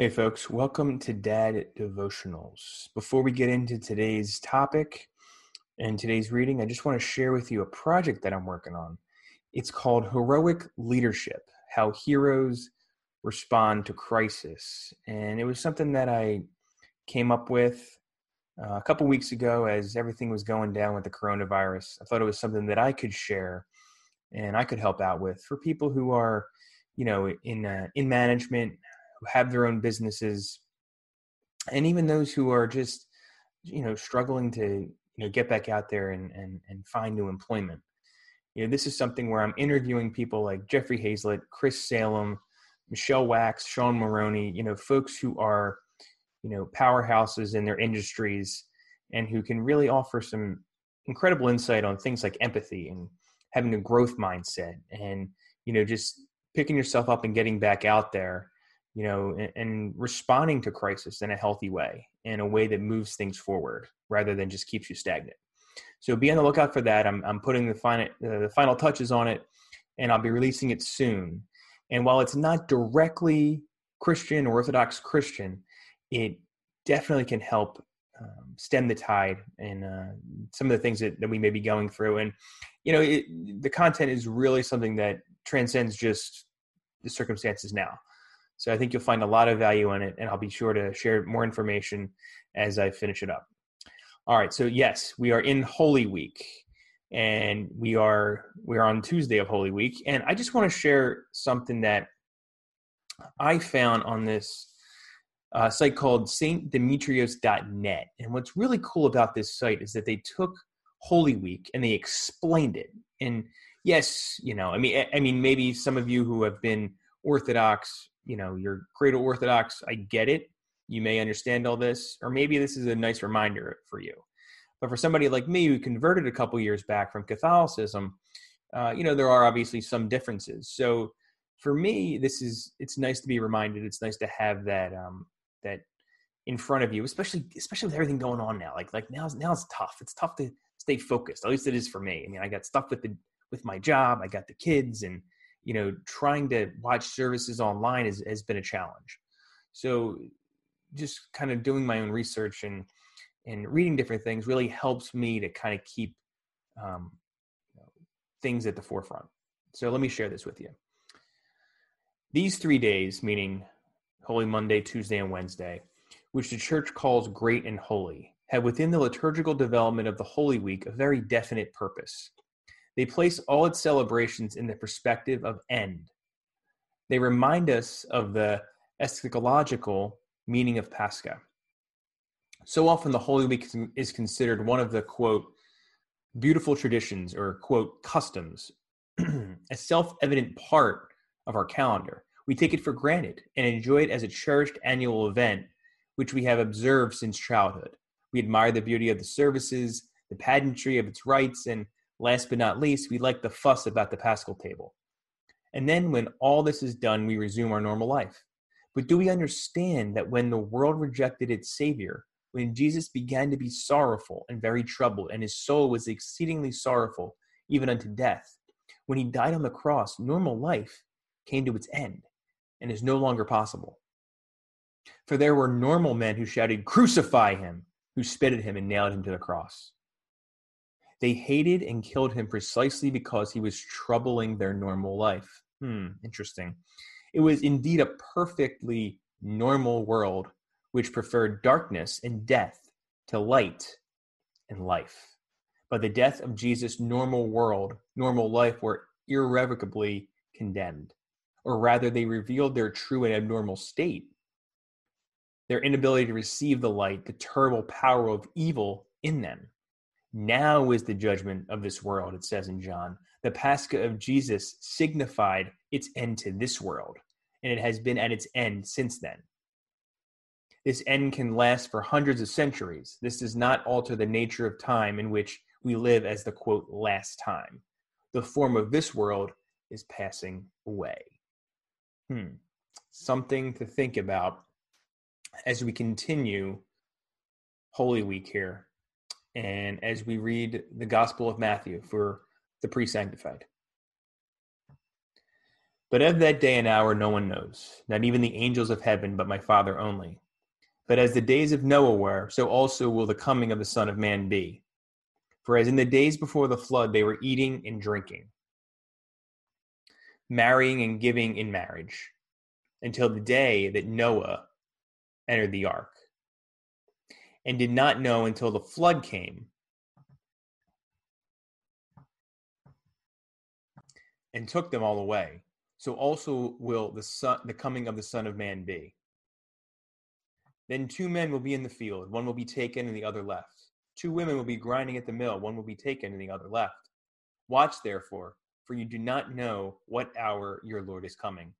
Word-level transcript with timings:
Hey, 0.00 0.08
folks, 0.08 0.48
welcome 0.48 0.98
to 1.00 1.12
Dad 1.12 1.66
Devotionals. 1.78 2.88
Before 2.94 3.22
we 3.22 3.32
get 3.32 3.50
into 3.50 3.78
today's 3.78 4.40
topic 4.40 5.10
and 5.78 5.98
today's 5.98 6.32
reading, 6.32 6.62
I 6.62 6.64
just 6.64 6.86
want 6.86 6.98
to 6.98 7.06
share 7.06 7.32
with 7.32 7.52
you 7.52 7.60
a 7.60 7.66
project 7.66 8.22
that 8.22 8.32
I'm 8.32 8.46
working 8.46 8.74
on. 8.74 8.96
It's 9.52 9.70
called 9.70 10.10
Heroic 10.10 10.64
Leadership 10.78 11.42
How 11.68 11.90
Heroes 11.90 12.70
Respond 13.22 13.84
to 13.84 13.92
Crisis. 13.92 14.94
And 15.06 15.38
it 15.38 15.44
was 15.44 15.60
something 15.60 15.92
that 15.92 16.08
I 16.08 16.44
came 17.06 17.30
up 17.30 17.50
with 17.50 17.86
uh, 18.58 18.76
a 18.76 18.82
couple 18.82 19.06
weeks 19.06 19.32
ago 19.32 19.66
as 19.66 19.96
everything 19.96 20.30
was 20.30 20.42
going 20.42 20.72
down 20.72 20.94
with 20.94 21.04
the 21.04 21.10
coronavirus. 21.10 21.98
I 22.00 22.06
thought 22.06 22.22
it 22.22 22.24
was 22.24 22.38
something 22.38 22.64
that 22.64 22.78
I 22.78 22.92
could 22.92 23.12
share 23.12 23.66
and 24.32 24.56
I 24.56 24.64
could 24.64 24.78
help 24.78 25.02
out 25.02 25.20
with 25.20 25.44
for 25.46 25.58
people 25.58 25.90
who 25.90 26.10
are, 26.12 26.46
you 26.96 27.04
know, 27.04 27.30
in 27.44 27.66
uh, 27.66 27.88
in 27.96 28.08
management, 28.08 28.72
who 29.20 29.26
have 29.32 29.50
their 29.50 29.66
own 29.66 29.80
businesses, 29.80 30.60
and 31.70 31.86
even 31.86 32.06
those 32.06 32.32
who 32.32 32.50
are 32.50 32.66
just, 32.66 33.06
you 33.62 33.82
know, 33.82 33.94
struggling 33.94 34.50
to, 34.52 34.64
you 35.16 35.24
know, 35.24 35.28
get 35.28 35.48
back 35.48 35.68
out 35.68 35.88
there 35.88 36.10
and 36.12 36.30
and 36.32 36.60
and 36.68 36.86
find 36.86 37.14
new 37.14 37.28
employment. 37.28 37.80
You 38.54 38.64
know, 38.64 38.70
this 38.70 38.86
is 38.86 38.96
something 38.96 39.30
where 39.30 39.42
I'm 39.42 39.54
interviewing 39.56 40.12
people 40.12 40.42
like 40.42 40.66
Jeffrey 40.66 40.98
Hayzlett, 40.98 41.40
Chris 41.50 41.88
Salem, 41.88 42.38
Michelle 42.88 43.26
Wax, 43.26 43.66
Sean 43.66 43.96
Maroney, 43.96 44.50
you 44.50 44.64
know, 44.64 44.74
folks 44.74 45.18
who 45.18 45.38
are, 45.38 45.78
you 46.42 46.50
know, 46.50 46.68
powerhouses 46.74 47.54
in 47.54 47.64
their 47.64 47.78
industries 47.78 48.64
and 49.12 49.28
who 49.28 49.42
can 49.42 49.60
really 49.60 49.88
offer 49.88 50.20
some 50.20 50.64
incredible 51.06 51.48
insight 51.48 51.84
on 51.84 51.96
things 51.96 52.22
like 52.24 52.36
empathy 52.40 52.88
and 52.88 53.08
having 53.52 53.74
a 53.74 53.80
growth 53.80 54.16
mindset 54.16 54.74
and, 54.90 55.28
you 55.64 55.72
know, 55.72 55.84
just 55.84 56.20
picking 56.54 56.76
yourself 56.76 57.08
up 57.08 57.24
and 57.24 57.34
getting 57.34 57.60
back 57.60 57.84
out 57.84 58.12
there 58.12 58.50
you 58.94 59.04
know, 59.04 59.36
and, 59.38 59.52
and, 59.56 59.94
responding 59.96 60.60
to 60.62 60.70
crisis 60.70 61.22
in 61.22 61.30
a 61.30 61.36
healthy 61.36 61.70
way, 61.70 62.06
in 62.24 62.40
a 62.40 62.46
way 62.46 62.66
that 62.66 62.80
moves 62.80 63.14
things 63.14 63.38
forward 63.38 63.86
rather 64.08 64.34
than 64.34 64.50
just 64.50 64.66
keeps 64.66 64.90
you 64.90 64.96
stagnant. 64.96 65.36
So 66.00 66.16
be 66.16 66.30
on 66.30 66.36
the 66.36 66.42
lookout 66.42 66.72
for 66.72 66.80
that. 66.82 67.06
I'm, 67.06 67.22
I'm 67.24 67.40
putting 67.40 67.68
the 67.68 67.74
final, 67.74 68.06
uh, 68.06 68.38
the 68.40 68.50
final 68.54 68.74
touches 68.74 69.12
on 69.12 69.28
it, 69.28 69.46
and 69.98 70.10
I'll 70.10 70.18
be 70.18 70.30
releasing 70.30 70.70
it 70.70 70.82
soon. 70.82 71.42
And 71.90 72.04
while 72.04 72.20
it's 72.20 72.34
not 72.34 72.68
directly 72.68 73.62
Christian 74.00 74.46
or 74.46 74.54
Orthodox 74.54 74.98
Christian, 74.98 75.62
it 76.10 76.38
definitely 76.86 77.24
can 77.24 77.40
help 77.40 77.84
um, 78.20 78.54
stem 78.56 78.88
the 78.88 78.94
tide 78.94 79.38
and 79.58 79.84
uh, 79.84 80.12
some 80.52 80.70
of 80.70 80.72
the 80.72 80.82
things 80.82 81.00
that, 81.00 81.20
that 81.20 81.28
we 81.28 81.38
may 81.38 81.50
be 81.50 81.60
going 81.60 81.88
through. 81.88 82.18
And, 82.18 82.32
you 82.84 82.92
know, 82.92 83.00
it, 83.00 83.62
the 83.62 83.70
content 83.70 84.10
is 84.10 84.26
really 84.26 84.62
something 84.62 84.96
that 84.96 85.20
transcends 85.46 85.96
just 85.96 86.46
the 87.02 87.10
circumstances 87.10 87.72
now. 87.72 87.98
So 88.60 88.70
I 88.70 88.76
think 88.76 88.92
you'll 88.92 89.00
find 89.00 89.22
a 89.22 89.26
lot 89.26 89.48
of 89.48 89.58
value 89.58 89.90
in 89.94 90.02
it, 90.02 90.14
and 90.18 90.28
I'll 90.28 90.36
be 90.36 90.50
sure 90.50 90.74
to 90.74 90.92
share 90.92 91.24
more 91.24 91.44
information 91.44 92.10
as 92.54 92.78
I 92.78 92.90
finish 92.90 93.22
it 93.22 93.30
up. 93.30 93.46
All 94.26 94.36
right, 94.36 94.52
so 94.52 94.66
yes, 94.66 95.14
we 95.16 95.32
are 95.32 95.40
in 95.40 95.62
Holy 95.62 96.04
Week, 96.04 96.44
and 97.10 97.70
we 97.74 97.96
are 97.96 98.44
we 98.62 98.76
are 98.76 98.84
on 98.84 99.00
Tuesday 99.00 99.38
of 99.38 99.48
Holy 99.48 99.70
Week, 99.70 100.02
and 100.06 100.22
I 100.26 100.34
just 100.34 100.52
want 100.52 100.70
to 100.70 100.78
share 100.78 101.22
something 101.32 101.80
that 101.80 102.08
I 103.40 103.58
found 103.58 104.02
on 104.02 104.26
this 104.26 104.70
uh, 105.54 105.70
site 105.70 105.96
called 105.96 106.26
saintdemetrios.net. 106.26 108.06
And 108.18 108.32
what's 108.34 108.58
really 108.58 108.80
cool 108.82 109.06
about 109.06 109.34
this 109.34 109.56
site 109.56 109.80
is 109.80 109.94
that 109.94 110.04
they 110.04 110.22
took 110.36 110.54
Holy 110.98 111.36
Week 111.36 111.70
and 111.72 111.82
they 111.82 111.92
explained 111.92 112.76
it. 112.76 112.90
And 113.22 113.44
yes, 113.84 114.38
you 114.42 114.54
know, 114.54 114.68
I 114.68 114.76
mean, 114.76 115.06
I 115.14 115.18
mean, 115.18 115.40
maybe 115.40 115.72
some 115.72 115.96
of 115.96 116.10
you 116.10 116.24
who 116.24 116.42
have 116.42 116.60
been 116.60 116.92
Orthodox 117.24 118.09
you 118.24 118.36
know 118.36 118.56
you're 118.56 118.82
cradle 118.94 119.22
orthodox 119.22 119.82
i 119.88 119.94
get 119.94 120.28
it 120.28 120.50
you 120.90 121.00
may 121.00 121.20
understand 121.20 121.66
all 121.66 121.76
this 121.76 122.18
or 122.20 122.30
maybe 122.30 122.58
this 122.58 122.76
is 122.76 122.86
a 122.86 122.94
nice 122.94 123.22
reminder 123.22 123.78
for 123.88 124.00
you. 124.00 124.12
But 124.80 124.90
for 124.90 124.96
somebody 124.96 125.28
like 125.28 125.46
me 125.46 125.66
who 125.66 125.78
converted 125.78 126.26
a 126.26 126.32
couple 126.32 126.58
years 126.58 126.82
back 126.82 127.12
from 127.12 127.22
catholicism 127.22 128.18
uh, 128.76 128.92
you 128.94 129.04
know 129.04 129.14
there 129.14 129.30
are 129.30 129.44
obviously 129.44 129.80
some 129.80 130.08
differences. 130.08 130.68
So 130.68 131.12
for 131.58 131.74
me 131.74 132.18
this 132.18 132.42
is 132.42 132.72
it's 132.80 132.98
nice 132.98 133.20
to 133.20 133.28
be 133.28 133.38
reminded 133.38 133.84
it's 133.84 134.02
nice 134.02 134.16
to 134.18 134.26
have 134.26 134.64
that 134.64 134.92
um 134.92 135.26
that 135.62 135.80
in 136.46 136.58
front 136.58 136.82
of 136.82 136.92
you 136.92 137.04
especially 137.04 137.44
especially 137.56 137.86
with 137.86 137.94
everything 137.94 138.18
going 138.18 138.40
on 138.40 138.58
now 138.58 138.72
like 138.74 138.92
like 138.92 139.08
now 139.10 139.28
now 139.36 139.52
it's 139.52 139.66
tough. 139.72 139.96
It's 140.00 140.14
tough 140.14 140.34
to 140.36 140.50
stay 140.78 140.96
focused 140.96 141.44
at 141.44 141.50
least 141.50 141.68
it 141.68 141.74
is 141.74 141.86
for 141.88 142.00
me. 142.00 142.24
I 142.26 142.28
mean 142.28 142.40
i 142.40 142.48
got 142.48 142.66
stuff 142.66 142.90
with 142.90 143.00
the 143.02 143.14
with 143.52 143.64
my 143.64 143.78
job 143.78 144.20
i 144.22 144.28
got 144.28 144.46
the 144.46 144.54
kids 144.54 145.02
and 145.02 145.22
you 145.64 145.74
know 145.74 145.94
trying 146.06 146.48
to 146.50 146.70
watch 146.82 147.04
services 147.04 147.60
online 147.60 148.06
has, 148.06 148.22
has 148.26 148.42
been 148.42 148.56
a 148.56 148.62
challenge. 148.62 149.18
So 149.72 150.18
just 150.94 151.20
kind 151.32 151.50
of 151.50 151.62
doing 151.62 151.86
my 151.86 152.00
own 152.00 152.10
research 152.10 152.64
and 152.64 152.84
and 153.46 153.68
reading 153.68 153.96
different 153.96 154.22
things 154.22 154.46
really 154.46 154.68
helps 154.68 155.14
me 155.14 155.40
to 155.40 155.48
kind 155.48 155.74
of 155.74 155.84
keep 155.84 156.14
um, 156.82 157.12
things 158.42 158.66
at 158.66 158.76
the 158.76 158.82
forefront. 158.82 159.24
So 159.72 159.90
let 159.90 160.00
me 160.00 160.08
share 160.08 160.28
this 160.28 160.44
with 160.44 160.60
you. 160.60 160.68
These 162.32 162.58
three 162.58 162.78
days 162.78 163.22
meaning 163.22 163.64
holy 164.30 164.44
monday 164.44 164.80
tuesday 164.80 165.18
and 165.18 165.30
wednesday 165.30 165.80
which 166.32 166.50
the 166.50 166.56
church 166.56 166.94
calls 166.94 167.26
great 167.26 167.64
and 167.64 167.80
holy 167.80 168.32
have 168.46 168.62
within 168.62 168.90
the 168.90 168.98
liturgical 168.98 169.54
development 169.54 170.06
of 170.06 170.16
the 170.18 170.24
holy 170.24 170.58
week 170.58 170.86
a 170.86 170.90
very 170.92 171.20
definite 171.20 171.72
purpose 171.72 172.30
they 173.00 173.06
place 173.06 173.38
all 173.48 173.64
its 173.64 173.80
celebrations 173.80 174.56
in 174.56 174.66
the 174.66 174.74
perspective 174.74 175.42
of 175.42 175.60
end. 175.70 176.10
They 177.08 177.18
remind 177.18 177.70
us 177.70 178.04
of 178.10 178.34
the 178.34 178.60
eschatological 179.02 180.12
meaning 180.46 180.76
of 180.76 180.90
Pascha. 180.90 181.38
So 182.66 182.86
often, 182.86 183.10
the 183.10 183.18
Holy 183.18 183.46
Week 183.46 183.66
is 183.96 184.12
considered 184.12 184.66
one 184.66 184.80
of 184.80 184.92
the 184.92 185.00
quote, 185.00 185.46
beautiful 186.40 186.76
traditions 186.76 187.34
or 187.34 187.54
quote, 187.62 188.02
customs, 188.02 188.70
a 189.18 189.74
self 189.74 190.12
evident 190.20 190.54
part 190.56 191.08
of 191.46 191.56
our 191.56 191.64
calendar. 191.64 192.24
We 192.46 192.54
take 192.54 192.74
it 192.74 192.84
for 192.84 192.92
granted 192.92 193.40
and 193.56 193.66
enjoy 193.66 194.02
it 194.02 194.10
as 194.10 194.24
a 194.24 194.28
cherished 194.28 194.78
annual 194.84 195.28
event, 195.28 195.64
which 196.16 196.34
we 196.34 196.44
have 196.44 196.58
observed 196.58 197.14
since 197.14 197.38
childhood. 197.38 197.96
We 198.34 198.40
admire 198.40 198.72
the 198.72 198.82
beauty 198.82 199.08
of 199.08 199.16
the 199.16 199.24
services, 199.24 200.06
the 200.28 200.36
pageantry 200.36 200.98
of 200.98 201.06
its 201.06 201.24
rites, 201.24 201.66
and 201.66 201.86
Last 202.20 202.50
but 202.50 202.58
not 202.58 202.78
least, 202.78 203.10
we 203.10 203.18
like 203.18 203.40
the 203.40 203.48
fuss 203.48 203.86
about 203.86 204.10
the 204.10 204.16
Paschal 204.18 204.54
table. 204.54 204.94
And 205.72 205.88
then 205.88 206.12
when 206.12 206.28
all 206.38 206.62
this 206.62 206.82
is 206.82 206.94
done, 206.94 207.26
we 207.26 207.38
resume 207.38 207.72
our 207.72 207.80
normal 207.80 208.08
life. 208.08 208.44
But 208.94 209.06
do 209.06 209.16
we 209.16 209.30
understand 209.30 210.14
that 210.16 210.28
when 210.28 210.50
the 210.50 210.58
world 210.58 211.00
rejected 211.00 211.50
its 211.50 211.76
Savior, 211.78 212.26
when 212.52 212.74
Jesus 212.74 213.08
began 213.08 213.50
to 213.50 213.56
be 213.56 213.70
sorrowful 213.70 214.44
and 214.50 214.60
very 214.60 214.84
troubled, 214.84 215.30
and 215.32 215.42
his 215.42 215.56
soul 215.56 215.88
was 215.88 216.08
exceedingly 216.08 216.72
sorrowful, 216.72 217.36
even 217.70 217.88
unto 217.88 218.08
death, 218.08 218.58
when 219.06 219.16
he 219.16 219.24
died 219.24 219.54
on 219.54 219.62
the 219.62 219.70
cross, 219.70 220.18
normal 220.18 220.58
life 220.58 221.02
came 221.46 221.64
to 221.64 221.74
its 221.74 221.88
end 221.94 222.24
and 222.82 222.92
is 222.92 223.02
no 223.02 223.16
longer 223.16 223.46
possible. 223.46 223.98
For 225.26 225.38
there 225.38 225.54
were 225.54 225.68
normal 225.68 226.12
men 226.12 226.36
who 226.36 226.44
shouted, 226.44 226.84
Crucify 226.84 227.54
him, 227.54 227.86
who 228.14 228.24
spit 228.24 228.52
at 228.52 228.60
him 228.60 228.76
and 228.76 228.88
nailed 228.88 229.12
him 229.12 229.22
to 229.22 229.30
the 229.30 229.38
cross. 229.38 229.92
They 231.20 231.34
hated 231.34 231.82
and 231.82 232.02
killed 232.02 232.32
him 232.32 232.46
precisely 232.46 233.10
because 233.10 233.52
he 233.52 233.60
was 233.60 233.80
troubling 233.80 234.56
their 234.56 234.72
normal 234.72 235.18
life. 235.18 235.62
Hmm, 235.80 236.08
interesting. 236.24 236.76
It 237.34 237.40
was 237.40 237.62
indeed 237.62 238.00
a 238.00 238.06
perfectly 238.34 239.18
normal 239.42 240.04
world 240.04 240.48
which 240.92 241.12
preferred 241.12 241.62
darkness 241.62 242.20
and 242.24 242.46
death 242.46 242.90
to 243.28 243.38
light 243.38 243.96
and 244.68 244.86
life. 244.86 245.36
But 245.90 246.02
the 246.02 246.08
death 246.08 246.40
of 246.40 246.54
Jesus' 246.54 247.00
normal 247.00 247.48
world, 247.48 247.96
normal 248.16 248.50
life, 248.50 248.82
were 248.82 249.06
irrevocably 249.28 250.28
condemned. 250.54 251.14
Or 251.64 251.78
rather, 251.78 252.10
they 252.10 252.24
revealed 252.24 252.74
their 252.74 252.90
true 252.90 253.24
and 253.24 253.34
abnormal 253.34 253.76
state. 253.76 254.28
Their 255.68 255.80
inability 255.80 256.26
to 256.26 256.32
receive 256.32 256.80
the 256.80 256.90
light, 256.90 257.26
the 257.26 257.32
terrible 257.34 257.82
power 257.82 258.28
of 258.28 258.48
evil 258.54 259.06
in 259.22 259.42
them. 259.42 259.68
Now 260.32 260.92
is 260.92 261.02
the 261.02 261.14
judgment 261.14 261.66
of 261.68 261.82
this 261.82 262.02
world, 262.02 262.34
it 262.34 262.44
says 262.44 262.68
in 262.68 262.80
John. 262.80 263.18
The 263.42 263.50
Pascha 263.50 264.02
of 264.02 264.18
Jesus 264.18 264.76
signified 264.80 265.72
its 265.90 266.10
end 266.16 266.38
to 266.38 266.52
this 266.52 266.80
world, 266.80 267.16
and 267.62 267.72
it 267.72 267.80
has 267.80 267.98
been 267.98 268.18
at 268.18 268.30
its 268.30 268.46
end 268.54 268.86
since 268.86 269.18
then. 269.18 269.42
This 270.84 271.02
end 271.06 271.32
can 271.32 271.56
last 271.56 271.90
for 271.90 272.00
hundreds 272.00 272.40
of 272.40 272.48
centuries. 272.48 273.18
This 273.20 273.38
does 273.38 273.56
not 273.56 273.84
alter 273.84 274.14
the 274.14 274.26
nature 274.26 274.66
of 274.66 274.78
time 274.78 275.18
in 275.18 275.30
which 275.30 275.60
we 275.82 275.96
live 275.96 276.24
as 276.24 276.44
the 276.44 276.52
quote, 276.52 276.86
last 276.90 277.40
time. 277.44 277.82
The 278.32 278.42
form 278.42 278.76
of 278.76 278.90
this 278.90 279.14
world 279.14 279.50
is 279.90 280.04
passing 280.04 280.66
away. 280.86 281.18
Hmm. 282.30 282.54
Something 283.10 283.74
to 283.74 283.84
think 283.84 284.16
about 284.16 284.60
as 285.66 285.84
we 285.84 285.92
continue 285.92 286.78
Holy 287.90 288.22
Week 288.22 288.48
here 288.50 288.86
and 289.54 290.02
as 290.02 290.26
we 290.26 290.38
read 290.38 290.84
the 290.96 291.06
Gospel 291.06 291.48
of 291.48 291.58
Matthew 291.58 292.00
for 292.02 292.42
the 292.82 292.88
pre 292.88 293.06
sanctified. 293.06 293.64
But 296.10 296.22
of 296.22 296.38
that 296.40 296.60
day 296.60 296.78
and 296.78 296.88
hour 296.88 297.14
no 297.14 297.28
one 297.28 297.48
knows, 297.48 298.02
not 298.08 298.24
even 298.24 298.40
the 298.40 298.54
angels 298.56 298.90
of 298.90 299.00
heaven, 299.00 299.36
but 299.36 299.48
my 299.48 299.58
Father 299.58 299.98
only. 299.98 300.40
But 301.06 301.18
as 301.18 301.34
the 301.34 301.40
days 301.40 301.72
of 301.72 301.84
Noah 301.84 302.14
were, 302.14 302.48
so 302.50 302.68
also 302.68 303.08
will 303.08 303.26
the 303.26 303.34
coming 303.34 303.72
of 303.72 303.78
the 303.78 303.84
Son 303.84 304.08
of 304.08 304.18
Man 304.18 304.48
be. 304.48 304.82
For 305.62 305.76
as 305.76 305.88
in 305.88 305.96
the 305.96 306.04
days 306.04 306.36
before 306.36 306.68
the 306.68 306.76
flood, 306.76 307.12
they 307.12 307.22
were 307.22 307.38
eating 307.42 307.82
and 307.86 308.00
drinking, 308.00 308.46
marrying 310.48 311.02
and 311.02 311.20
giving 311.20 311.56
in 311.56 311.70
marriage, 311.70 312.30
until 313.02 313.28
the 313.28 313.40
day 313.40 313.88
that 313.90 314.06
Noah 314.06 314.64
entered 315.48 315.72
the 315.72 315.84
ark, 315.84 316.12
and 317.64 317.78
did 317.78 317.90
not 317.90 318.20
know 318.20 318.46
until 318.46 318.70
the 318.70 318.80
flood 318.80 319.22
came 319.22 319.66
and 324.54 324.66
took 324.66 324.90
them 324.90 325.02
all 325.02 325.18
away. 325.18 325.62
So 325.98 326.14
also 326.14 326.76
will 326.78 327.10
the 327.12 327.22
son, 327.22 327.60
the 327.66 327.74
coming 327.74 328.08
of 328.08 328.16
the 328.16 328.22
Son 328.22 328.46
of 328.46 328.56
Man 328.56 328.84
be. 328.84 329.14
Then 330.88 331.06
two 331.06 331.28
men 331.28 331.52
will 331.52 331.60
be 331.60 331.74
in 331.74 331.82
the 331.82 331.88
field, 331.88 332.32
one 332.32 332.46
will 332.46 332.54
be 332.54 332.64
taken 332.64 333.06
and 333.06 333.16
the 333.16 333.24
other 333.24 333.42
left. 333.42 333.84
Two 334.16 334.32
women 334.32 334.56
will 334.56 334.64
be 334.64 334.76
grinding 334.76 335.16
at 335.16 335.26
the 335.26 335.32
mill, 335.32 335.60
one 335.60 335.76
will 335.76 335.84
be 335.84 335.94
taken 335.94 336.32
and 336.32 336.40
the 336.40 336.50
other 336.50 336.68
left. 336.68 337.10
Watch 337.68 337.96
therefore, 338.02 338.54
for 338.84 338.94
you 338.94 339.04
do 339.04 339.18
not 339.18 339.54
know 339.54 339.98
what 340.06 340.36
hour 340.36 340.82
your 340.84 341.02
Lord 341.02 341.24
is 341.24 341.36
coming. 341.36 341.72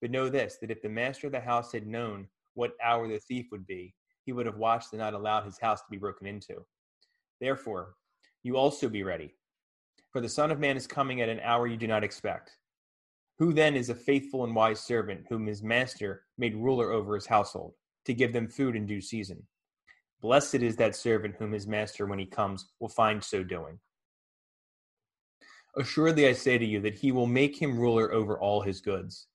But 0.00 0.10
know 0.10 0.28
this 0.28 0.58
that 0.60 0.70
if 0.70 0.82
the 0.82 0.88
master 0.88 1.26
of 1.26 1.32
the 1.32 1.40
house 1.40 1.72
had 1.72 1.86
known 1.86 2.28
what 2.54 2.76
hour 2.82 3.08
the 3.08 3.18
thief 3.18 3.46
would 3.50 3.66
be, 3.66 3.94
he 4.24 4.32
would 4.32 4.46
have 4.46 4.56
watched 4.56 4.92
and 4.92 5.00
not 5.00 5.14
allowed 5.14 5.44
his 5.44 5.58
house 5.58 5.80
to 5.80 5.90
be 5.90 5.96
broken 5.96 6.26
into. 6.26 6.64
Therefore, 7.40 7.94
you 8.42 8.56
also 8.56 8.88
be 8.88 9.02
ready, 9.02 9.34
for 10.10 10.20
the 10.20 10.28
Son 10.28 10.50
of 10.50 10.60
Man 10.60 10.76
is 10.76 10.86
coming 10.86 11.20
at 11.20 11.28
an 11.28 11.40
hour 11.40 11.66
you 11.66 11.76
do 11.76 11.86
not 11.86 12.04
expect. 12.04 12.56
Who 13.38 13.52
then 13.52 13.74
is 13.74 13.90
a 13.90 13.94
faithful 13.94 14.44
and 14.44 14.54
wise 14.54 14.80
servant 14.80 15.26
whom 15.28 15.46
his 15.46 15.62
master 15.62 16.22
made 16.38 16.54
ruler 16.54 16.92
over 16.92 17.14
his 17.14 17.26
household, 17.26 17.74
to 18.04 18.14
give 18.14 18.32
them 18.32 18.48
food 18.48 18.76
in 18.76 18.86
due 18.86 19.00
season? 19.00 19.42
Blessed 20.20 20.56
is 20.56 20.76
that 20.76 20.96
servant 20.96 21.34
whom 21.38 21.52
his 21.52 21.66
master, 21.66 22.06
when 22.06 22.18
he 22.18 22.26
comes, 22.26 22.70
will 22.80 22.88
find 22.88 23.22
so 23.22 23.42
doing. 23.42 23.78
Assuredly, 25.76 26.28
I 26.28 26.32
say 26.32 26.56
to 26.56 26.64
you 26.64 26.80
that 26.80 26.94
he 26.94 27.10
will 27.10 27.26
make 27.26 27.60
him 27.60 27.78
ruler 27.78 28.12
over 28.12 28.38
all 28.38 28.62
his 28.62 28.80
goods. 28.80 29.26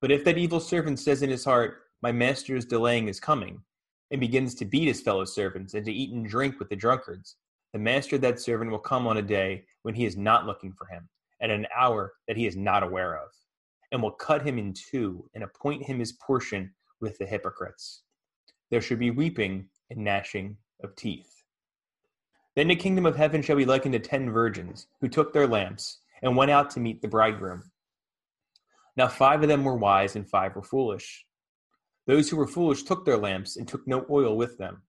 But 0.00 0.12
if 0.12 0.24
that 0.24 0.38
evil 0.38 0.60
servant 0.60 1.00
says 1.00 1.22
in 1.22 1.30
his 1.30 1.44
heart, 1.44 1.82
My 2.00 2.12
master 2.12 2.54
is 2.54 2.64
delaying 2.64 3.08
his 3.08 3.18
coming, 3.18 3.60
and 4.10 4.20
begins 4.20 4.54
to 4.54 4.64
beat 4.64 4.88
his 4.88 5.00
fellow 5.00 5.24
servants 5.24 5.74
and 5.74 5.84
to 5.84 5.92
eat 5.92 6.12
and 6.12 6.28
drink 6.28 6.58
with 6.58 6.68
the 6.68 6.76
drunkards, 6.76 7.36
the 7.72 7.78
master 7.78 8.16
of 8.16 8.22
that 8.22 8.40
servant 8.40 8.70
will 8.70 8.78
come 8.78 9.06
on 9.06 9.18
a 9.18 9.22
day 9.22 9.64
when 9.82 9.94
he 9.94 10.06
is 10.06 10.16
not 10.16 10.46
looking 10.46 10.72
for 10.72 10.86
him, 10.86 11.08
at 11.40 11.50
an 11.50 11.66
hour 11.76 12.14
that 12.26 12.36
he 12.36 12.46
is 12.46 12.56
not 12.56 12.82
aware 12.82 13.16
of, 13.16 13.28
and 13.92 14.02
will 14.02 14.10
cut 14.10 14.46
him 14.46 14.58
in 14.58 14.72
two 14.72 15.28
and 15.34 15.44
appoint 15.44 15.84
him 15.84 15.98
his 15.98 16.12
portion 16.12 16.72
with 17.00 17.18
the 17.18 17.26
hypocrites. 17.26 18.02
There 18.70 18.80
should 18.80 18.98
be 18.98 19.10
weeping 19.10 19.68
and 19.90 20.04
gnashing 20.04 20.56
of 20.82 20.96
teeth. 20.96 21.44
Then 22.56 22.68
the 22.68 22.76
kingdom 22.76 23.06
of 23.06 23.16
heaven 23.16 23.42
shall 23.42 23.56
be 23.56 23.64
likened 23.64 23.92
to 23.92 24.00
ten 24.00 24.30
virgins 24.30 24.88
who 25.00 25.08
took 25.08 25.32
their 25.32 25.46
lamps 25.46 25.98
and 26.22 26.36
went 26.36 26.50
out 26.50 26.70
to 26.70 26.80
meet 26.80 27.00
the 27.00 27.08
bridegroom. 27.08 27.70
Now 28.96 29.06
five 29.06 29.42
of 29.42 29.48
them 29.48 29.62
were 29.64 29.76
wise 29.76 30.16
and 30.16 30.28
five 30.28 30.56
were 30.56 30.62
foolish. 30.62 31.24
Those 32.08 32.30
who 32.30 32.36
were 32.36 32.46
foolish 32.46 32.84
took 32.84 33.04
their 33.04 33.18
lamps 33.18 33.58
and 33.58 33.68
took 33.68 33.86
no 33.86 34.06
oil 34.08 34.34
with 34.34 34.56
them. 34.56 34.82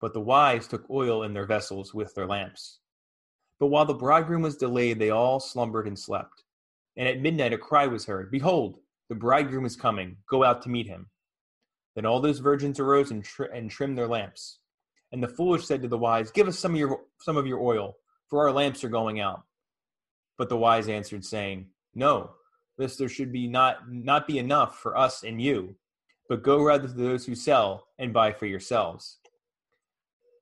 But 0.00 0.14
the 0.14 0.22
wise 0.22 0.66
took 0.66 0.88
oil 0.88 1.22
in 1.22 1.34
their 1.34 1.44
vessels 1.44 1.92
with 1.92 2.14
their 2.14 2.26
lamps. 2.26 2.78
But 3.60 3.66
while 3.66 3.84
the 3.84 3.92
bridegroom 3.92 4.40
was 4.40 4.56
delayed, 4.56 4.98
they 4.98 5.10
all 5.10 5.38
slumbered 5.38 5.86
and 5.86 5.98
slept. 5.98 6.44
And 6.96 7.06
at 7.06 7.20
midnight 7.20 7.52
a 7.52 7.58
cry 7.58 7.86
was 7.86 8.06
heard 8.06 8.30
Behold, 8.30 8.78
the 9.10 9.14
bridegroom 9.14 9.66
is 9.66 9.76
coming. 9.76 10.16
Go 10.30 10.42
out 10.42 10.62
to 10.62 10.70
meet 10.70 10.86
him. 10.86 11.10
Then 11.94 12.06
all 12.06 12.20
those 12.20 12.38
virgins 12.38 12.80
arose 12.80 13.10
and, 13.10 13.26
and 13.52 13.70
trimmed 13.70 13.98
their 13.98 14.08
lamps. 14.08 14.60
And 15.12 15.22
the 15.22 15.28
foolish 15.28 15.66
said 15.66 15.82
to 15.82 15.88
the 15.88 15.98
wise, 15.98 16.30
Give 16.30 16.48
us 16.48 16.58
some 16.58 16.72
of 16.72 16.78
your 16.78 17.00
some 17.20 17.36
of 17.36 17.46
your 17.46 17.60
oil, 17.60 17.96
for 18.30 18.46
our 18.46 18.52
lamps 18.52 18.82
are 18.82 18.88
going 18.88 19.20
out. 19.20 19.42
But 20.38 20.48
the 20.48 20.56
wise 20.56 20.88
answered, 20.88 21.24
saying, 21.24 21.66
No, 21.94 22.30
lest 22.78 22.98
there 22.98 23.10
should 23.10 23.30
be 23.30 23.46
not 23.46 23.92
not 23.92 24.26
be 24.26 24.38
enough 24.38 24.78
for 24.78 24.96
us 24.96 25.22
and 25.22 25.42
you, 25.42 25.76
but 26.30 26.44
go 26.44 26.62
rather 26.62 26.86
to 26.86 26.94
those 26.94 27.26
who 27.26 27.34
sell 27.34 27.88
and 27.98 28.12
buy 28.12 28.32
for 28.32 28.46
yourselves. 28.46 29.18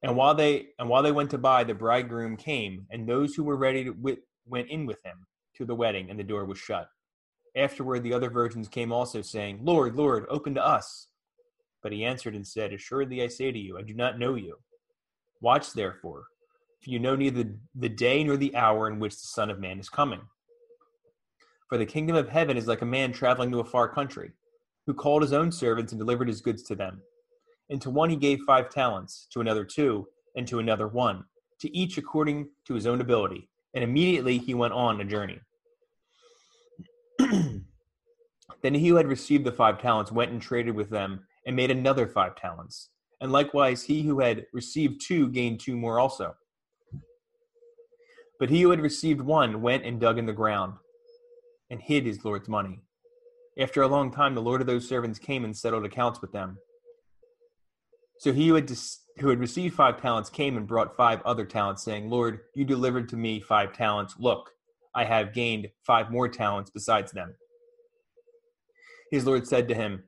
And 0.02 0.14
while 0.14 0.35
they 0.35 0.67
and 0.79 0.87
while 0.87 1.02
they 1.02 1.12
went 1.12 1.31
to 1.31 1.38
buy, 1.38 1.64
the 1.64 1.75
bridegroom 1.75 2.37
came, 2.37 2.87
and 2.90 3.08
those 3.08 3.35
who 3.35 3.43
were 3.43 3.56
ready 3.56 3.85
to, 3.85 3.90
wit, 3.93 4.19
went 4.46 4.69
in 4.69 4.85
with 4.85 5.02
him 5.02 5.26
to 5.56 5.64
the 5.64 5.75
wedding, 5.75 6.11
and 6.11 6.19
the 6.20 6.25
door 6.25 6.44
was 6.44 6.58
shut. 6.58 6.90
Afterward, 7.56 8.02
the 8.02 8.12
other 8.12 8.29
virgins 8.29 8.69
came 8.69 8.93
also, 8.93 9.23
saying, 9.23 9.61
Lord, 9.62 9.96
Lord, 9.96 10.26
open 10.29 10.55
to 10.56 10.64
us. 10.64 11.08
But 11.82 11.93
he 11.93 12.05
answered 12.05 12.34
and 12.34 12.46
said, 12.46 12.75
Assuredly 12.75 13.23
I 13.23 13.29
say 13.29 13.50
to 13.50 13.58
you, 13.58 13.79
I 13.79 13.82
do 13.82 13.94
not 13.94 14.19
know 14.19 14.34
you. 14.34 14.58
Watch 15.41 15.73
therefore, 15.73 16.25
for 16.82 16.91
you 16.91 16.99
know 16.99 17.17
neither 17.17 17.44
the 17.75 17.88
day 17.88 18.23
nor 18.23 18.37
the 18.37 18.55
hour 18.55 18.88
in 18.88 19.00
which 19.00 19.14
the 19.14 19.26
Son 19.26 19.49
of 19.49 19.58
Man 19.58 19.81
is 19.81 19.88
coming. 19.88 20.20
For 21.70 21.79
the 21.79 21.87
kingdom 21.87 22.14
of 22.14 22.29
heaven 22.29 22.58
is 22.58 22.69
like 22.69 22.82
a 22.82 22.87
man 22.87 23.11
traveling 23.12 23.50
to 23.52 23.61
a 23.61 23.64
far 23.64 23.88
country, 23.88 24.32
who 24.88 24.94
called 24.94 25.20
his 25.20 25.35
own 25.35 25.52
servants 25.52 25.93
and 25.93 26.00
delivered 26.00 26.26
his 26.26 26.40
goods 26.40 26.62
to 26.62 26.75
them. 26.75 27.02
And 27.69 27.79
to 27.82 27.90
one 27.90 28.08
he 28.08 28.17
gave 28.17 28.40
five 28.46 28.70
talents, 28.70 29.29
to 29.35 29.43
another 29.43 29.62
two, 29.62 30.08
and 30.35 30.49
to 30.49 30.61
another 30.61 30.88
one, 30.88 31.25
to 31.61 31.76
each 31.76 31.99
according 31.99 32.49
to 32.67 32.73
his 32.73 32.87
own 32.87 33.02
ability. 33.02 33.50
And 33.75 33.85
immediately 33.85 34.38
he 34.38 34.55
went 34.55 34.73
on 34.73 34.99
a 35.02 35.05
journey. 35.05 35.40
then 37.19 37.64
he 38.62 38.88
who 38.88 38.96
had 38.96 39.06
received 39.06 39.44
the 39.44 39.52
five 39.52 39.79
talents 39.79 40.11
went 40.11 40.32
and 40.32 40.40
traded 40.40 40.75
with 40.75 40.88
them 40.88 41.20
and 41.46 41.55
made 41.55 41.70
another 41.70 42.06
five 42.06 42.34
talents. 42.37 42.88
And 43.20 43.31
likewise, 43.31 43.82
he 43.82 44.00
who 44.05 44.20
had 44.20 44.46
received 44.55 45.02
two 45.06 45.29
gained 45.29 45.61
two 45.61 45.77
more 45.77 46.01
also. 46.01 46.34
But 48.41 48.48
he 48.48 48.63
who 48.63 48.70
had 48.70 48.81
received 48.81 49.20
one 49.20 49.60
went 49.60 49.84
and 49.84 50.01
dug 50.01 50.17
in 50.17 50.24
the 50.24 50.32
ground 50.32 50.77
and 51.69 51.79
hid 51.79 52.06
his 52.06 52.24
Lord's 52.24 52.48
money. 52.48 52.81
After 53.58 53.82
a 53.82 53.88
long 53.88 54.12
time, 54.12 54.34
the 54.34 54.43
Lord 54.43 54.60
of 54.60 54.67
those 54.67 54.88
servants 54.88 55.19
came 55.19 55.44
and 55.44 55.56
settled 55.56 55.84
accounts 55.84 56.20
with 56.20 56.32
them. 56.32 56.58
So 58.20 58.32
he 58.32 58.48
who 58.48 58.55
had, 58.55 58.67
dis- 58.67 59.00
who 59.19 59.29
had 59.29 59.41
received 59.41 59.74
five 59.74 60.00
talents 60.00 60.31
came 60.31 60.56
and 60.56 60.67
brought 60.67 60.96
five 60.96 61.20
other 61.24 61.44
talents, 61.44 61.82
saying, 61.82 62.08
Lord, 62.08 62.41
you 62.55 62.65
delivered 62.65 63.08
to 63.10 63.17
me 63.17 63.41
five 63.41 63.72
talents. 63.72 64.15
Look, 64.19 64.50
I 64.94 65.05
have 65.05 65.32
gained 65.32 65.69
five 65.84 66.10
more 66.10 66.29
talents 66.29 66.70
besides 66.70 67.12
them. 67.12 67.34
His 69.10 69.27
Lord 69.27 69.46
said 69.46 69.69
to 69.69 69.74
him, 69.74 70.05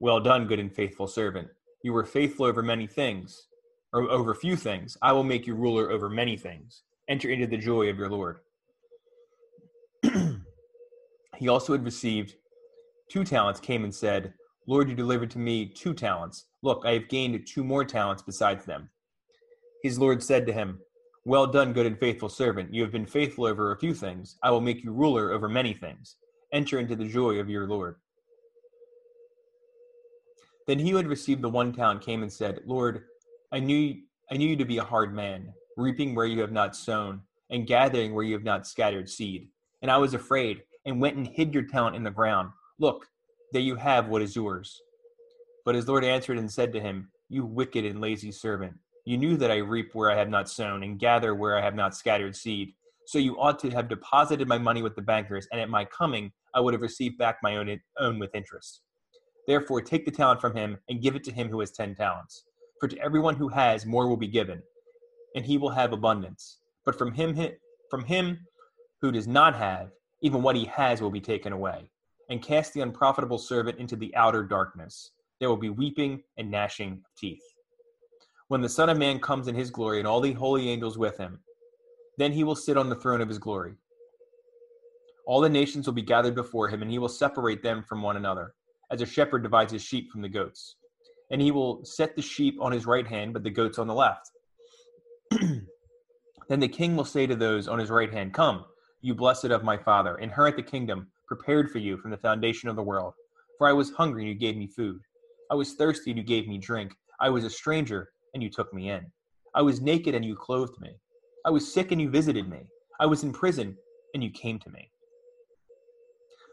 well 0.00 0.20
done, 0.20 0.46
good 0.46 0.58
and 0.58 0.74
faithful 0.74 1.06
servant. 1.06 1.48
You 1.82 1.92
were 1.92 2.04
faithful 2.04 2.46
over 2.46 2.62
many 2.62 2.86
things, 2.86 3.46
or 3.92 4.10
over 4.10 4.34
few 4.34 4.56
things. 4.56 4.96
I 5.00 5.12
will 5.12 5.24
make 5.24 5.46
you 5.46 5.54
ruler 5.54 5.90
over 5.90 6.10
many 6.10 6.36
things. 6.36 6.82
Enter 7.08 7.30
into 7.30 7.46
the 7.46 7.56
joy 7.56 7.88
of 7.88 7.96
your 7.96 8.10
Lord. 8.10 8.40
he 11.36 11.48
also 11.48 11.72
had 11.72 11.84
received 11.84 12.34
two 13.10 13.24
talents, 13.24 13.60
came 13.60 13.84
and 13.84 13.94
said, 13.94 14.34
Lord, 14.66 14.88
you 14.88 14.94
delivered 14.94 15.30
to 15.32 15.38
me 15.38 15.66
two 15.66 15.94
talents. 15.94 16.46
Look, 16.62 16.82
I 16.84 16.92
have 16.92 17.08
gained 17.08 17.46
two 17.46 17.62
more 17.62 17.84
talents 17.84 18.22
besides 18.22 18.64
them. 18.64 18.90
His 19.82 19.98
Lord 19.98 20.22
said 20.22 20.46
to 20.46 20.52
him, 20.52 20.80
Well 21.24 21.46
done, 21.46 21.72
good 21.72 21.86
and 21.86 21.98
faithful 21.98 22.28
servant. 22.28 22.74
You 22.74 22.82
have 22.82 22.92
been 22.92 23.06
faithful 23.06 23.46
over 23.46 23.70
a 23.70 23.78
few 23.78 23.94
things. 23.94 24.36
I 24.42 24.50
will 24.50 24.60
make 24.60 24.82
you 24.82 24.92
ruler 24.92 25.32
over 25.32 25.48
many 25.48 25.72
things. 25.72 26.16
Enter 26.52 26.78
into 26.78 26.96
the 26.96 27.04
joy 27.04 27.38
of 27.38 27.48
your 27.48 27.68
Lord. 27.68 27.96
Then 30.66 30.80
he 30.80 30.90
who 30.90 30.96
had 30.96 31.06
received 31.06 31.42
the 31.42 31.48
one 31.48 31.72
talent 31.72 32.02
came 32.02 32.22
and 32.22 32.32
said, 32.32 32.60
Lord, 32.66 33.04
I 33.52 33.60
knew 33.60 33.94
I 34.30 34.36
knew 34.36 34.48
you 34.48 34.56
to 34.56 34.64
be 34.64 34.78
a 34.78 34.84
hard 34.84 35.14
man, 35.14 35.52
reaping 35.76 36.14
where 36.14 36.26
you 36.26 36.40
have 36.40 36.50
not 36.50 36.74
sown, 36.74 37.20
and 37.50 37.66
gathering 37.66 38.12
where 38.12 38.24
you 38.24 38.32
have 38.34 38.42
not 38.42 38.66
scattered 38.66 39.08
seed. 39.08 39.48
And 39.82 39.90
I 39.90 39.98
was 39.98 40.14
afraid, 40.14 40.62
and 40.84 41.00
went 41.00 41.16
and 41.16 41.26
hid 41.26 41.54
your 41.54 41.62
talent 41.62 41.94
in 41.94 42.02
the 42.02 42.10
ground. 42.10 42.50
Look, 42.78 43.06
there 43.52 43.62
you 43.62 43.76
have 43.76 44.08
what 44.08 44.22
is 44.22 44.36
yours. 44.36 44.82
But 45.64 45.74
his 45.74 45.88
Lord 45.88 46.04
answered 46.04 46.38
and 46.38 46.50
said 46.50 46.72
to 46.72 46.80
him, 46.80 47.10
You 47.28 47.46
wicked 47.46 47.84
and 47.84 48.00
lazy 48.00 48.30
servant, 48.30 48.74
you 49.06 49.16
knew 49.16 49.36
that 49.36 49.50
I 49.50 49.58
reap 49.58 49.94
where 49.94 50.10
I 50.10 50.16
have 50.16 50.28
not 50.28 50.48
sown, 50.48 50.82
and 50.82 50.98
gather 50.98 51.34
where 51.34 51.56
I 51.56 51.62
have 51.62 51.74
not 51.74 51.96
scattered 51.96 52.36
seed. 52.36 52.74
So 53.06 53.18
you 53.18 53.38
ought 53.38 53.58
to 53.60 53.70
have 53.70 53.88
deposited 53.88 54.48
my 54.48 54.58
money 54.58 54.82
with 54.82 54.94
the 54.96 55.02
bankers, 55.02 55.46
and 55.52 55.60
at 55.60 55.70
my 55.70 55.84
coming 55.86 56.32
I 56.54 56.60
would 56.60 56.74
have 56.74 56.82
received 56.82 57.16
back 57.16 57.38
my 57.42 57.56
own, 57.56 57.80
own 57.98 58.18
with 58.18 58.34
interest. 58.34 58.82
Therefore, 59.46 59.80
take 59.80 60.04
the 60.04 60.10
talent 60.10 60.40
from 60.40 60.56
him 60.56 60.76
and 60.88 61.00
give 61.00 61.14
it 61.14 61.24
to 61.24 61.32
him 61.32 61.48
who 61.48 61.60
has 61.60 61.70
ten 61.70 61.94
talents. 61.94 62.44
For 62.80 62.88
to 62.88 62.98
everyone 62.98 63.36
who 63.36 63.48
has, 63.48 63.86
more 63.86 64.08
will 64.08 64.16
be 64.16 64.26
given, 64.26 64.60
and 65.34 65.46
he 65.46 65.56
will 65.56 65.70
have 65.70 65.92
abundance. 65.92 66.58
But 66.84 66.98
from 66.98 67.12
him, 67.12 67.38
from 67.90 68.04
him 68.04 68.40
who 69.00 69.12
does 69.12 69.28
not 69.28 69.54
have, 69.54 69.92
even 70.20 70.42
what 70.42 70.56
he 70.56 70.64
has 70.66 71.00
will 71.00 71.10
be 71.10 71.20
taken 71.20 71.52
away. 71.52 71.88
And 72.28 72.42
cast 72.42 72.74
the 72.74 72.80
unprofitable 72.80 73.38
servant 73.38 73.78
into 73.78 73.96
the 73.96 74.14
outer 74.16 74.42
darkness. 74.42 75.12
There 75.38 75.48
will 75.48 75.56
be 75.56 75.70
weeping 75.70 76.22
and 76.36 76.50
gnashing 76.50 76.92
of 76.92 77.14
teeth. 77.16 77.42
When 78.48 78.60
the 78.60 78.68
Son 78.68 78.88
of 78.88 78.98
Man 78.98 79.18
comes 79.18 79.48
in 79.48 79.54
his 79.54 79.70
glory 79.70 79.98
and 79.98 80.08
all 80.08 80.20
the 80.20 80.32
holy 80.32 80.68
angels 80.68 80.96
with 80.96 81.18
him, 81.18 81.40
then 82.18 82.32
he 82.32 82.44
will 82.44 82.54
sit 82.54 82.76
on 82.76 82.88
the 82.88 82.96
throne 82.96 83.20
of 83.20 83.28
his 83.28 83.38
glory. 83.38 83.74
All 85.26 85.40
the 85.40 85.48
nations 85.48 85.86
will 85.86 85.94
be 85.94 86.02
gathered 86.02 86.36
before 86.36 86.68
him, 86.68 86.82
and 86.82 86.90
he 86.90 86.98
will 86.98 87.08
separate 87.08 87.62
them 87.62 87.82
from 87.82 88.02
one 88.02 88.16
another, 88.16 88.54
as 88.90 89.02
a 89.02 89.06
shepherd 89.06 89.42
divides 89.42 89.72
his 89.72 89.82
sheep 89.82 90.10
from 90.10 90.22
the 90.22 90.28
goats. 90.28 90.76
And 91.30 91.42
he 91.42 91.50
will 91.50 91.84
set 91.84 92.14
the 92.14 92.22
sheep 92.22 92.56
on 92.60 92.70
his 92.70 92.86
right 92.86 93.06
hand, 93.06 93.32
but 93.32 93.42
the 93.42 93.50
goats 93.50 93.78
on 93.78 93.88
the 93.88 93.94
left. 93.94 94.30
then 96.48 96.60
the 96.60 96.68
king 96.68 96.96
will 96.96 97.04
say 97.04 97.26
to 97.26 97.34
those 97.34 97.66
on 97.66 97.80
his 97.80 97.90
right 97.90 98.12
hand, 98.12 98.32
Come, 98.32 98.64
you 99.00 99.14
blessed 99.14 99.46
of 99.46 99.64
my 99.64 99.76
father, 99.76 100.16
inherit 100.18 100.54
the 100.54 100.62
kingdom 100.62 101.08
prepared 101.26 101.70
for 101.70 101.78
you 101.78 101.96
from 101.96 102.10
the 102.10 102.16
foundation 102.16 102.68
of 102.68 102.76
the 102.76 102.82
world. 102.82 103.14
For 103.58 103.66
I 103.66 103.72
was 103.72 103.90
hungry, 103.90 104.22
and 104.22 104.28
you 104.28 104.34
gave 104.34 104.56
me 104.56 104.66
food. 104.66 105.00
I 105.50 105.54
was 105.54 105.74
thirsty, 105.74 106.10
and 106.10 106.18
you 106.18 106.24
gave 106.24 106.48
me 106.48 106.58
drink. 106.58 106.94
I 107.20 107.30
was 107.30 107.44
a 107.44 107.50
stranger, 107.50 108.10
and 108.34 108.42
you 108.42 108.50
took 108.50 108.72
me 108.72 108.90
in. 108.90 109.06
I 109.54 109.62
was 109.62 109.80
naked, 109.80 110.14
and 110.14 110.24
you 110.24 110.36
clothed 110.36 110.80
me. 110.80 110.90
I 111.44 111.50
was 111.50 111.72
sick, 111.72 111.92
and 111.92 112.00
you 112.00 112.10
visited 112.10 112.48
me. 112.48 112.68
I 113.00 113.06
was 113.06 113.22
in 113.22 113.32
prison, 113.32 113.76
and 114.14 114.22
you 114.22 114.30
came 114.30 114.58
to 114.60 114.70
me. 114.70 114.90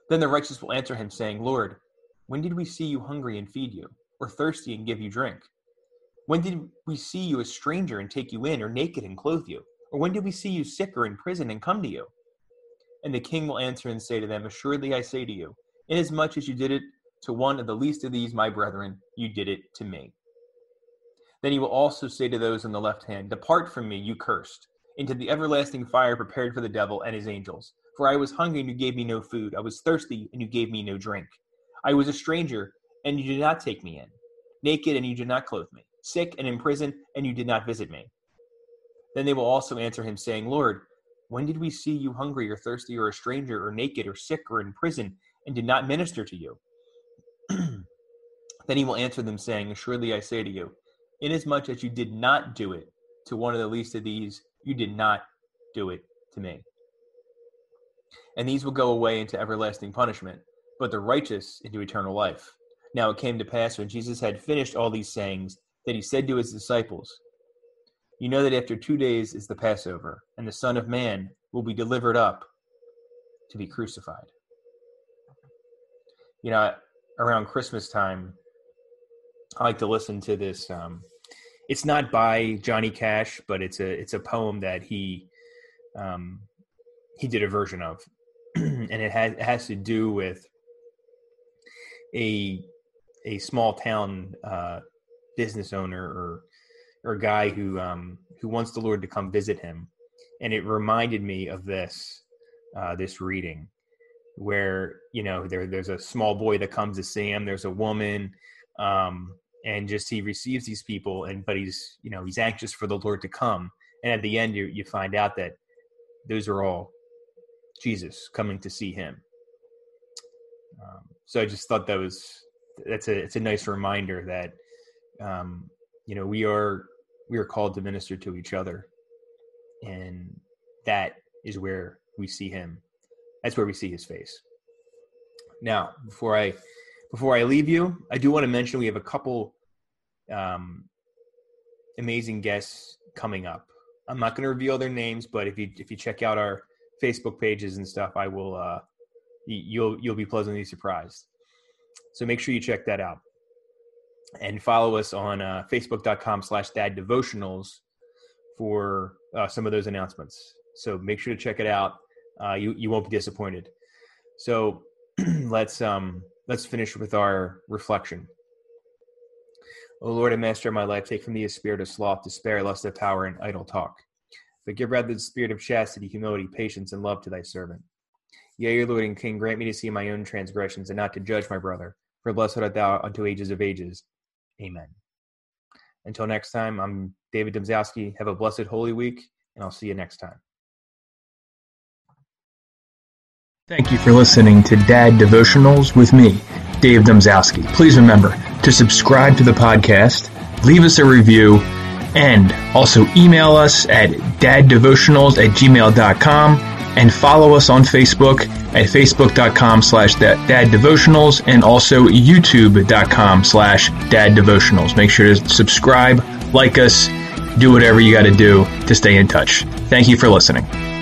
Then 0.10 0.20
the 0.20 0.27
righteous 0.27 0.62
will 0.62 0.74
answer 0.74 0.96
him, 0.96 1.10
saying, 1.10 1.42
Lord, 1.42 1.77
when 2.27 2.42
did 2.42 2.53
we 2.53 2.65
see 2.65 2.86
you 2.86 3.00
hungry 3.00 3.38
and 3.38 3.50
feed 3.50 3.74
you, 3.74 3.88
or 4.20 4.30
thirsty 4.30 4.74
and 4.75 4.86
give 4.86 5.01
you 5.01 5.10
drink? 5.10 5.39
When 6.27 6.42
did 6.42 6.70
we 6.88 6.96
see 6.96 7.20
you 7.20 7.42
a 7.42 7.46
stranger 7.46 8.00
and 8.00 8.10
take 8.10 8.32
you 8.32 8.46
in, 8.46 8.62
or 8.62 8.70
naked 8.70 9.03
and 9.03 9.18
clothe 9.18 9.48
you? 9.48 9.63
Or 9.92 10.00
when 10.00 10.13
did 10.13 10.24
we 10.24 10.32
see 10.32 10.50
you 10.50 10.63
sick 10.63 10.96
or 10.96 11.06
in 11.06 11.18
prison 11.18 11.51
and 11.51 11.62
come 11.62 11.82
to 11.84 11.89
you? 11.89 12.08
And 13.03 13.13
the 13.13 13.19
king 13.19 13.48
will 13.48 13.60
answer 13.60 13.89
and 13.89 14.01
say 14.01 14.19
to 14.19 14.27
them, 14.27 14.45
Assuredly 14.45 14.93
I 14.93 15.01
say 15.01 15.25
to 15.25 15.31
you, 15.31 15.55
inasmuch 15.89 16.38
as 16.38 16.48
you 16.48 16.53
did 16.53 16.72
it 16.72 16.83
to 17.24 17.33
one 17.33 17.60
of 17.60 17.67
the 17.67 17.75
least 17.75 18.03
of 18.03 18.12
these 18.12 18.33
my 18.33 18.50
brethren, 18.50 18.98
you 19.17 19.29
did 19.29 19.48
it 19.48 19.62
to 19.75 19.83
me. 19.83 20.12
Then 21.41 21.51
he 21.51 21.60
will 21.60 21.67
also 21.67 22.07
say 22.07 22.29
to 22.29 22.39
those 22.39 22.63
on 22.63 22.72
the 22.72 22.79
left 22.79 23.03
hand, 23.03 23.29
Depart 23.29 23.74
from 23.74 23.89
me, 23.89 23.98
you 23.98 24.15
cursed, 24.15 24.67
into 24.98 25.13
the 25.13 25.29
everlasting 25.29 25.86
fire 25.86 26.15
prepared 26.15 26.53
for 26.53 26.62
the 26.62 26.69
devil 26.69 27.01
and 27.01 27.13
his 27.13 27.27
angels. 27.27 27.74
For 27.98 28.07
I 28.07 28.15
was 28.15 28.31
hungry, 28.31 28.62
and 28.62 28.69
you 28.69 28.75
gave 28.75 28.95
me 28.95 29.03
no 29.03 29.22
food. 29.22 29.53
I 29.55 29.60
was 29.60 29.81
thirsty, 29.81 30.29
and 30.31 30.41
you 30.41 30.48
gave 30.48 30.72
me 30.72 30.81
no 30.81 30.98
drink. 30.98 31.27
I 31.83 31.93
was 31.93 32.07
a 32.07 32.13
stranger, 32.13 32.74
and 33.05 33.19
you 33.19 33.33
did 33.33 33.41
not 33.41 33.60
take 33.60 33.83
me 33.83 34.00
in. 34.00 34.05
Naked, 34.63 34.95
and 34.95 35.05
you 35.05 35.15
did 35.15 35.27
not 35.27 35.45
clothe 35.45 35.67
me. 35.74 35.86
Sick 36.01 36.33
and 36.38 36.48
in 36.48 36.57
prison, 36.57 36.93
and 37.15 37.25
you 37.25 37.33
did 37.33 37.45
not 37.48 37.65
visit 37.65 37.91
me. 37.91 38.05
Then 39.13 39.25
they 39.25 39.33
will 39.33 39.45
also 39.45 39.77
answer 39.77 40.01
him, 40.01 40.17
saying, 40.17 40.48
Lord, 40.48 40.81
when 41.33 41.47
did 41.47 41.57
we 41.57 41.71
see 41.71 41.93
you 41.93 42.13
hungry 42.13 42.47
or 42.51 42.55
thirsty 42.55 42.95
or 42.95 43.07
a 43.07 43.13
stranger 43.13 43.65
or 43.67 43.71
naked 43.71 44.05
or 44.05 44.13
sick 44.13 44.41
or 44.51 44.61
in 44.61 44.71
prison 44.71 45.15
and 45.47 45.55
did 45.55 45.65
not 45.65 45.87
minister 45.87 46.23
to 46.23 46.35
you? 46.35 46.59
then 47.49 48.77
he 48.77 48.85
will 48.85 48.95
answer 48.95 49.23
them, 49.23 49.39
saying, 49.39 49.71
Assuredly 49.71 50.13
I 50.13 50.19
say 50.19 50.43
to 50.43 50.49
you, 50.49 50.71
inasmuch 51.21 51.69
as 51.69 51.81
you 51.81 51.89
did 51.89 52.13
not 52.13 52.53
do 52.53 52.73
it 52.73 52.93
to 53.25 53.35
one 53.35 53.55
of 53.55 53.59
the 53.59 53.65
least 53.65 53.95
of 53.95 54.03
these, 54.03 54.43
you 54.63 54.75
did 54.75 54.95
not 54.95 55.23
do 55.73 55.89
it 55.89 56.05
to 56.33 56.39
me. 56.39 56.61
And 58.37 58.47
these 58.47 58.63
will 58.63 58.71
go 58.71 58.91
away 58.91 59.19
into 59.19 59.39
everlasting 59.39 59.91
punishment, 59.91 60.39
but 60.79 60.91
the 60.91 60.99
righteous 60.99 61.63
into 61.65 61.81
eternal 61.81 62.13
life. 62.13 62.47
Now 62.93 63.09
it 63.09 63.17
came 63.17 63.39
to 63.39 63.45
pass 63.45 63.79
when 63.79 63.89
Jesus 63.89 64.19
had 64.19 64.39
finished 64.39 64.75
all 64.75 64.91
these 64.91 65.11
sayings 65.11 65.57
that 65.87 65.95
he 65.95 66.01
said 66.03 66.27
to 66.27 66.35
his 66.35 66.53
disciples, 66.53 67.11
You 68.24 68.30
know 68.30 68.42
that 68.42 68.53
after 68.53 68.77
two 68.77 68.96
days 68.96 69.34
is 69.34 69.48
the 69.48 69.56
Passover, 69.56 70.24
and 70.38 70.48
the 70.48 70.51
Son 70.53 70.77
of 70.77 70.88
Man 70.88 71.30
will 71.51 71.62
be 71.62 71.74
delivered 71.74 72.15
up 72.15 72.46
to 73.50 73.58
be 73.58 73.68
crucified. 73.68 74.32
You 76.42 76.51
know, 76.51 76.74
around 77.20 77.48
Christmas 77.48 77.89
time, 77.89 78.34
I 79.58 79.65
like 79.65 79.77
to 79.80 79.88
listen 79.88 80.22
to 80.22 80.38
this. 80.38 80.70
Um, 80.70 81.03
it's 81.68 81.84
not 81.84 82.12
by 82.12 82.60
Johnny 82.62 82.92
Cash, 82.92 83.42
but 83.46 83.62
it's 83.62 83.82
a 83.82 83.89
it's 83.89 84.13
a 84.13 84.20
poem 84.20 84.62
that 84.62 84.84
he 84.84 85.27
um, 85.98 86.39
he 87.18 87.27
did 87.27 87.44
a 87.44 87.50
version 87.50 87.82
of, 87.82 88.00
and 88.56 88.89
it 88.89 89.12
has 89.12 89.34
it 89.34 89.42
has 89.42 89.68
to 89.68 89.75
do 89.75 90.13
with 90.13 90.48
a 92.15 92.63
a 93.25 93.38
small 93.39 93.74
town 93.74 94.34
uh, 94.46 94.80
business 95.36 95.74
owner 95.74 96.01
or 96.01 96.44
or 97.03 97.15
guy 97.15 97.50
who 97.50 97.79
um, 97.79 98.17
who 98.41 98.48
wants 98.48 98.72
the 98.72 98.79
Lord 98.79 99.01
to 99.01 99.07
come 99.07 99.31
visit 99.31 99.60
him, 99.60 99.88
and 100.41 100.53
it 100.53 100.65
reminded 100.65 101.22
me 101.22 101.48
of 101.48 101.65
this 101.65 102.24
uh, 102.77 102.95
this 102.95 103.22
reading 103.22 103.67
where 104.36 105.00
you 105.12 105.24
know 105.24 105.48
there 105.48 105.67
there's 105.67 105.89
a 105.89 106.00
small 106.00 106.36
boy 106.36 106.57
that 106.57 106.72
comes 106.72 106.98
to 106.98 107.03
see 107.03 107.29
him. 107.29 107.45
There's 107.45 107.65
a 107.65 107.69
woman, 107.69 108.33
um, 108.79 109.36
and 109.65 109.88
just 109.88 110.10
he 110.10 110.22
receives 110.22 110.65
these 110.65 110.83
people, 110.83 111.25
and 111.25 111.45
but 111.45 111.57
he's 111.57 111.98
you 112.01 112.10
know 112.10 112.25
he's 112.25 112.38
anxious 112.38 112.74
for 112.74 112.88
the 112.88 112.98
Lord 112.98 113.22
to 113.22 113.27
come, 113.27 113.72
and 114.03 114.13
at 114.13 114.22
the 114.22 114.39
end 114.39 114.55
you 114.55 114.65
you 114.65 114.83
find 114.83 115.15
out 115.15 115.36
that 115.38 115.53
those 116.27 116.48
are 116.48 116.63
all 116.63 116.91
Jesus 117.81 118.29
coming 118.33 118.60
to 118.60 118.69
see 118.69 118.93
him. 118.93 119.22
Um, 120.81 121.01
so 121.25 121.41
I 121.41 121.45
just 121.45 121.67
thought 121.67 121.88
that 121.88 122.00
was 122.00 122.41
that's 122.86 123.07
a 123.07 123.17
it's 123.17 123.36
a 123.36 123.39
nice 123.39 123.67
reminder 123.67 124.25
that 124.27 124.53
um, 125.25 125.69
you 126.05 126.15
know 126.15 126.25
we 126.25 126.43
are 126.43 126.86
we 127.30 127.38
are 127.38 127.46
called 127.46 127.74
to 127.75 127.82
minister 127.82 128.15
to 128.18 128.36
each 128.36 128.53
other, 128.53 128.88
and 129.86 130.39
that 130.86 131.18
is 131.44 131.60
where 131.60 132.00
we 132.18 132.27
see 132.27 132.50
him. 132.50 132.82
That's 133.44 133.58
where 133.58 133.65
we 133.65 133.74
see 133.74 133.92
his 133.92 134.06
face. 134.06 134.42
Now, 135.62 135.92
before 136.06 136.38
I 136.38 136.53
before 137.12 137.38
I 137.38 137.44
leave 137.44 137.70
you, 137.70 138.06
I 138.12 138.18
do 138.18 138.32
want 138.32 138.44
to 138.44 138.48
mention 138.48 138.80
we 138.80 138.86
have 138.88 138.96
a 138.96 139.01
couple 139.01 139.53
um, 140.32 140.86
amazing 142.00 142.42
guests 142.42 142.98
coming 143.15 143.46
up. 143.46 143.68
I'm 144.08 144.20
not 144.20 144.36
going 144.36 144.44
to 144.44 144.50
reveal 144.50 144.77
their 144.77 144.89
names, 144.89 145.27
but 145.27 145.48
if 145.48 145.58
you 145.58 145.72
if 145.77 145.89
you 145.92 145.98
check 145.98 146.22
out 146.22 146.38
our 146.38 146.63
Facebook 147.01 147.39
pages 147.39 147.77
and 147.77 147.88
stuff, 147.88 148.18
I 148.18 148.27
will 148.27 148.56
uh, 148.56 148.80
you'll 149.48 150.00
you'll 150.00 150.15
be 150.15 150.25
pleasantly 150.25 150.65
surprised. 150.65 151.27
So 152.13 152.25
make 152.25 152.39
sure 152.39 152.53
you 152.53 152.60
check 152.60 152.86
that 152.86 153.00
out, 153.00 153.20
and 154.41 154.61
follow 154.61 154.95
us 154.95 155.13
on 155.13 155.41
uh, 155.41 155.65
Facebook.com/slash 155.71 156.71
Dad 156.71 156.95
Devotionals 156.95 157.79
for 158.57 159.15
uh, 159.35 159.47
some 159.47 159.65
of 159.65 159.71
those 159.71 159.87
announcements. 159.87 160.55
So 160.75 160.97
make 160.97 161.19
sure 161.19 161.33
to 161.33 161.39
check 161.39 161.59
it 161.59 161.67
out. 161.67 161.95
Uh, 162.43 162.53
you 162.53 162.73
you 162.77 162.89
won't 162.89 163.09
be 163.09 163.15
disappointed. 163.15 163.69
So 164.37 164.83
let's 165.43 165.81
um 165.81 166.23
let's 166.47 166.65
finish 166.65 166.95
with 166.97 167.13
our 167.13 167.61
reflection. 167.67 168.27
O 170.01 170.11
Lord 170.11 170.33
and 170.33 170.41
Master 170.41 170.67
of 170.67 170.75
my 170.75 170.83
life, 170.83 171.05
take 171.05 171.23
from 171.23 171.33
me 171.33 171.45
a 171.45 171.49
spirit 171.49 171.79
of 171.79 171.87
sloth, 171.87 172.23
despair, 172.23 172.61
lust 172.61 172.83
of 172.83 172.93
power, 172.95 173.25
and 173.25 173.37
idle 173.41 173.63
talk. 173.63 173.95
But 174.65 174.75
give 174.75 174.91
rather 174.91 175.13
the 175.13 175.19
spirit 175.19 175.51
of 175.51 175.61
chastity, 175.61 176.07
humility, 176.07 176.47
patience, 176.51 176.91
and 176.91 177.01
love 177.01 177.21
to 177.21 177.29
thy 177.29 177.41
servant. 177.41 177.81
Yea, 178.57 178.85
Lord 178.85 179.05
and 179.05 179.17
King, 179.17 179.37
grant 179.37 179.59
me 179.59 179.65
to 179.65 179.73
see 179.73 179.89
my 179.89 180.09
own 180.09 180.23
transgressions 180.23 180.89
and 180.89 180.97
not 180.97 181.13
to 181.13 181.19
judge 181.19 181.49
my 181.49 181.57
brother. 181.57 181.95
For 182.21 182.33
blessed 182.33 182.57
art 182.57 182.73
thou 182.73 182.99
unto 183.01 183.25
ages 183.25 183.49
of 183.49 183.61
ages. 183.61 184.03
Amen. 184.62 184.88
Until 186.05 186.27
next 186.27 186.51
time, 186.51 186.79
I'm 186.79 187.15
David 187.31 187.53
Domzalski. 187.53 188.13
Have 188.17 188.27
a 188.27 188.36
blessed 188.36 188.63
Holy 188.63 188.93
Week, 188.93 189.22
and 189.55 189.63
I'll 189.63 189.72
see 189.72 189.88
you 189.88 189.93
next 189.93 190.17
time. 190.17 190.39
Thank 193.69 193.91
you 193.91 193.98
for 193.98 194.12
listening 194.12 194.62
to 194.63 194.75
Dad 194.75 195.13
Devotionals 195.13 195.95
with 195.95 196.12
me, 196.12 196.41
Dave 196.81 197.01
Domzalski. 197.01 197.65
Please 197.74 197.95
remember, 197.95 198.36
to 198.62 198.72
subscribe 198.72 199.38
to 199.38 199.43
the 199.43 199.53
podcast, 199.53 200.29
leave 200.65 200.83
us 200.83 201.00
a 201.00 201.05
review, 201.05 201.60
and 202.15 202.51
also 202.75 203.05
email 203.15 203.55
us 203.55 203.88
at 203.88 204.10
daddevotionals 204.10 205.38
at 205.43 205.55
gmail.com 205.55 206.73
and 206.95 207.13
follow 207.13 207.53
us 207.53 207.69
on 207.69 207.83
Facebook 207.83 208.47
at 208.73 208.88
facebook.com 208.88 209.81
slash 209.81 210.15
daddevotionals 210.15 211.41
and 211.47 211.63
also 211.63 212.05
youtube.com 212.05 213.43
slash 213.43 213.89
daddevotionals. 213.89 214.95
Make 214.95 215.09
sure 215.09 215.33
to 215.33 215.50
subscribe, 215.50 216.23
like 216.53 216.77
us, 216.77 217.07
do 217.57 217.71
whatever 217.71 218.00
you 218.00 218.13
got 218.13 218.23
to 218.23 218.31
do 218.31 218.65
to 218.88 218.95
stay 218.95 219.17
in 219.17 219.27
touch. 219.27 219.63
Thank 219.89 220.07
you 220.07 220.17
for 220.17 220.29
listening. 220.29 220.92